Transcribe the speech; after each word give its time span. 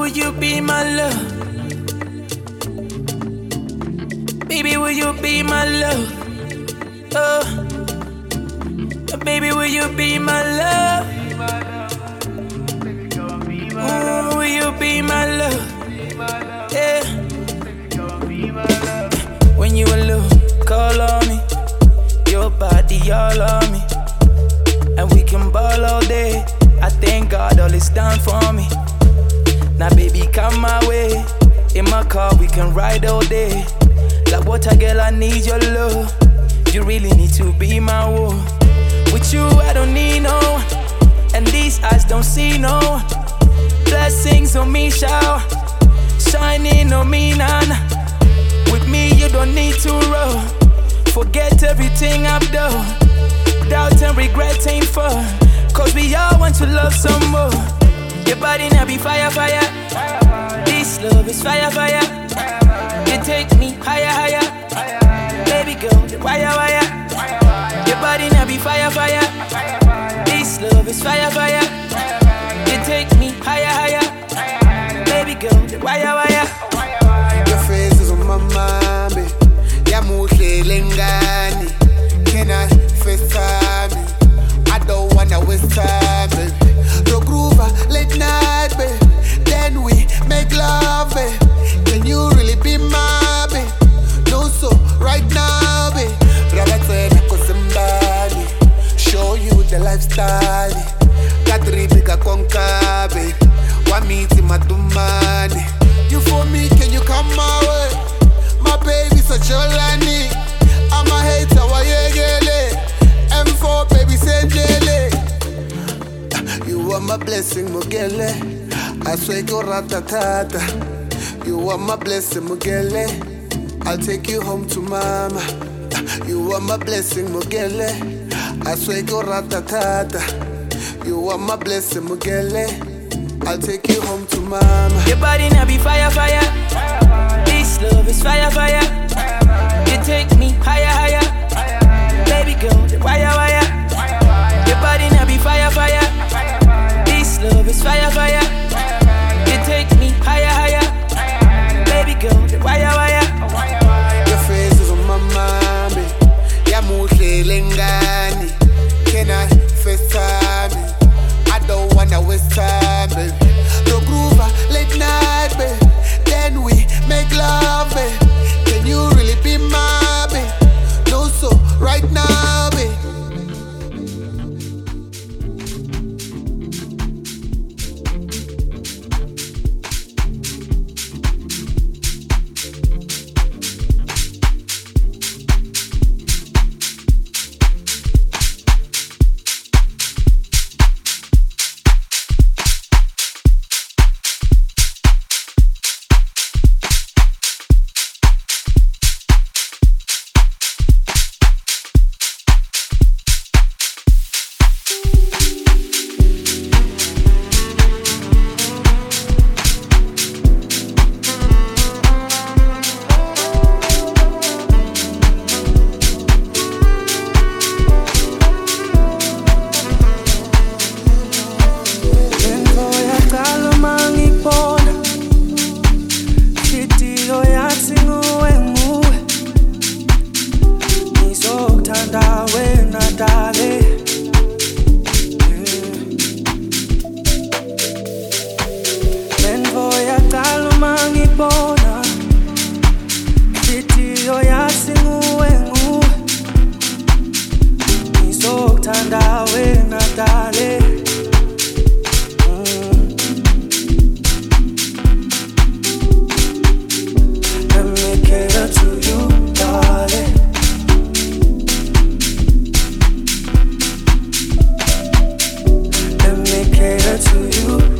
Will 0.00 0.08
you 0.08 0.32
be 0.32 0.62
my 0.62 0.82
love? 0.96 1.20
Baby, 4.48 4.78
will 4.78 4.90
you 4.90 5.12
be 5.20 5.42
my 5.42 5.66
love? 5.82 6.08
Oh, 7.14 7.44
baby, 9.22 9.52
will 9.52 9.66
you 9.66 9.86
be 9.98 10.18
my 10.18 10.42
love? 10.56 11.06
Ooh, 13.76 14.38
will 14.38 14.46
you 14.46 14.72
be 14.80 15.02
my 15.02 15.26
love? 15.36 15.60
Yeah. 16.72 17.04
When 19.58 19.76
you 19.76 19.84
alone, 19.84 20.30
call 20.64 20.98
on 20.98 21.28
me. 21.28 21.38
Your 22.32 22.48
body 22.48 23.12
all 23.12 23.42
on 23.42 23.70
me. 23.70 23.82
And 24.96 25.12
we 25.12 25.22
can 25.22 25.50
ball 25.50 25.84
all 25.84 26.00
day. 26.00 26.42
I 26.80 26.88
thank 26.88 27.28
God 27.32 27.60
all 27.60 27.74
is 27.74 27.90
done 27.90 28.18
for 28.20 28.54
me. 28.54 28.66
Now, 29.80 29.88
baby, 29.94 30.26
come 30.30 30.60
my 30.60 30.78
way. 30.86 31.24
In 31.74 31.86
my 31.86 32.04
car, 32.04 32.30
we 32.38 32.46
can 32.48 32.74
ride 32.74 33.06
all 33.06 33.22
day. 33.22 33.64
Like 34.30 34.44
what 34.44 34.66
water, 34.66 34.76
girl, 34.76 35.00
I 35.00 35.08
need 35.08 35.46
your 35.46 35.58
love. 35.72 36.12
You 36.70 36.82
really 36.82 37.10
need 37.12 37.32
to 37.40 37.50
be 37.54 37.80
my 37.80 38.06
one. 38.06 38.36
With 39.10 39.32
you, 39.32 39.40
I 39.40 39.72
don't 39.72 39.94
need 39.94 40.20
no. 40.20 40.38
And 41.32 41.46
these 41.46 41.82
eyes 41.82 42.04
don't 42.04 42.24
see 42.24 42.58
no. 42.58 42.78
Blessings 43.86 44.54
on 44.54 44.70
me, 44.70 44.90
shower. 44.90 45.40
Shining 46.18 46.92
on 46.92 47.08
me, 47.08 47.34
nana. 47.38 47.80
With 48.70 48.86
me, 48.86 49.14
you 49.14 49.30
don't 49.30 49.54
need 49.54 49.76
to 49.76 49.92
roll. 50.12 50.40
Forget 51.06 51.62
everything 51.62 52.26
I've 52.26 52.52
done. 52.52 52.84
Doubt 53.70 54.02
and 54.02 54.14
regret 54.14 54.66
ain't 54.66 54.84
fun. 54.84 55.24
Cause 55.72 55.94
we 55.94 56.14
all 56.14 56.38
want 56.38 56.56
to 56.56 56.66
love 56.66 56.92
some 56.94 57.30
more. 57.30 57.69
Your 58.30 58.38
body 58.38 58.68
now 58.68 58.86
be 58.86 58.96
fire, 58.96 59.28
fire. 59.32 59.60
This 60.64 61.02
love 61.02 61.26
is 61.28 61.42
fire, 61.42 61.68
fire. 61.72 62.00
You 63.10 63.20
take 63.24 63.50
me 63.58 63.72
higher, 63.82 64.06
higher. 64.06 65.44
Baby 65.46 65.74
girl, 65.74 65.98
wire, 66.22 66.54
wire. 66.54 66.86
Your 67.88 67.96
body 67.96 68.30
now 68.30 68.46
be 68.46 68.56
fire, 68.56 68.88
fire. 68.92 69.26
This 70.26 70.60
love 70.60 70.86
is 70.86 71.02
fire, 71.02 71.28
fire. 71.32 71.60
You 72.70 72.84
take 72.84 73.10
me 73.18 73.30
higher, 73.42 73.66
higher. 73.66 74.29
Blessing, 122.30 122.48
Mugele. 122.48 123.86
I'll 123.86 123.98
take 123.98 124.28
you 124.28 124.40
home 124.40 124.66
to 124.68 124.80
mama. 124.80 125.40
You 126.26 126.52
are 126.52 126.60
my 126.60 126.76
blessing, 126.76 127.26
Mugele. 127.26 127.90
I 128.66 128.74
swear 128.76 129.02
go 129.02 129.22
ratatata. 129.22 130.20
You 131.06 131.28
are 131.28 131.38
my 131.38 131.56
blessing, 131.56 132.02
Mugele. 132.02 132.66
I'll 133.46 133.58
take 133.58 133.88
you 133.88 134.00
home 134.02 134.26
to 134.28 134.40
mama. 134.40 135.04
Your 135.08 135.16
body 135.16 135.48
now 135.50 135.64
be 135.66 135.78
fire, 135.78 136.10
fire. 136.10 136.40
This 137.46 137.80
love 137.82 138.08
is 138.08 138.22
fire, 138.22 138.50
fire. 138.50 138.82
You 139.88 140.04
take 140.04 140.36
me 140.38 140.50
higher, 140.62 140.86
higher. 140.86 141.20
Baby 142.26 142.60
girl, 142.60 142.86
the 142.86 142.98
wire, 143.00 143.34
wire. 143.34 144.68
Your 144.68 144.80
body 144.80 145.10
now 145.10 145.26
be 145.26 145.36
fire, 145.38 145.70
fire. 145.70 147.04
This 147.06 147.40
love 147.42 147.66
is 147.66 147.82
fire, 147.82 148.10
fire. 148.10 148.59
Girl, 152.20 152.46
the 152.46 152.58
wire, 152.58 153.09
to 267.20 267.38
you, 267.38 267.99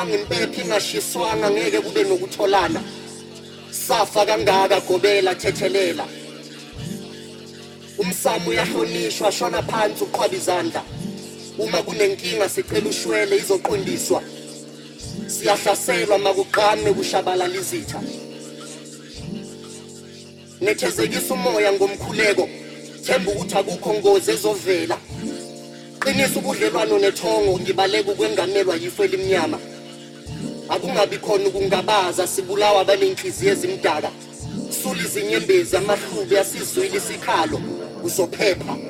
Ingaqhunyiselwanga 0.00 0.14
impepho 0.14 0.60
ingashiswanga 0.62 1.50
ngeke 1.50 1.80
kube 1.80 2.04
nokutholana. 2.04 2.82
Safa 3.70 4.26
kangaka 4.26 4.80
gobela 4.80 5.34
thethelela. 5.34 6.04
Umsamo 7.98 8.50
uyahlonishwa 8.50 9.32
shona 9.32 9.62
phansi 9.62 10.04
uqhwaba 10.04 10.36
izandla. 10.36 10.82
Uma 11.58 11.82
kunenkinga 11.82 12.48
sicela 12.48 12.88
ushwele 12.88 13.36
izoqondiswa. 13.36 14.22
Siyahlaselwa 15.26 16.18
makugqame 16.18 16.92
kushabalala 16.92 17.54
izitha. 17.54 18.00
Nethezekisa 20.60 21.34
umoya 21.34 21.72
ngomkhuleko 21.72 22.48
themba 23.04 23.32
ukuthi 23.32 23.54
akukho 23.54 23.94
ngozi 23.94 24.30
ezovela. 24.30 24.96
Qinisa 26.00 26.38
ubudlelwano 26.38 26.98
nethongo 26.98 27.58
ngibaleka 27.60 28.10
ukwengamelwa 28.12 28.76
yifo 28.76 29.04
elimnyama. 29.04 29.58
Akungabi 30.90 31.18
khona 31.18 31.48
ukungabaza 31.48 32.26
sibulawa 32.26 32.84
banenhliziyo 32.84 33.52
ezimdaka. 33.52 34.10
Sula 34.82 35.02
izinyembezi 35.02 35.76
amahlubi 35.76 36.36
asizwile 36.38 36.96
isikhalo. 36.98 37.60
Uzophepha. 38.02 38.89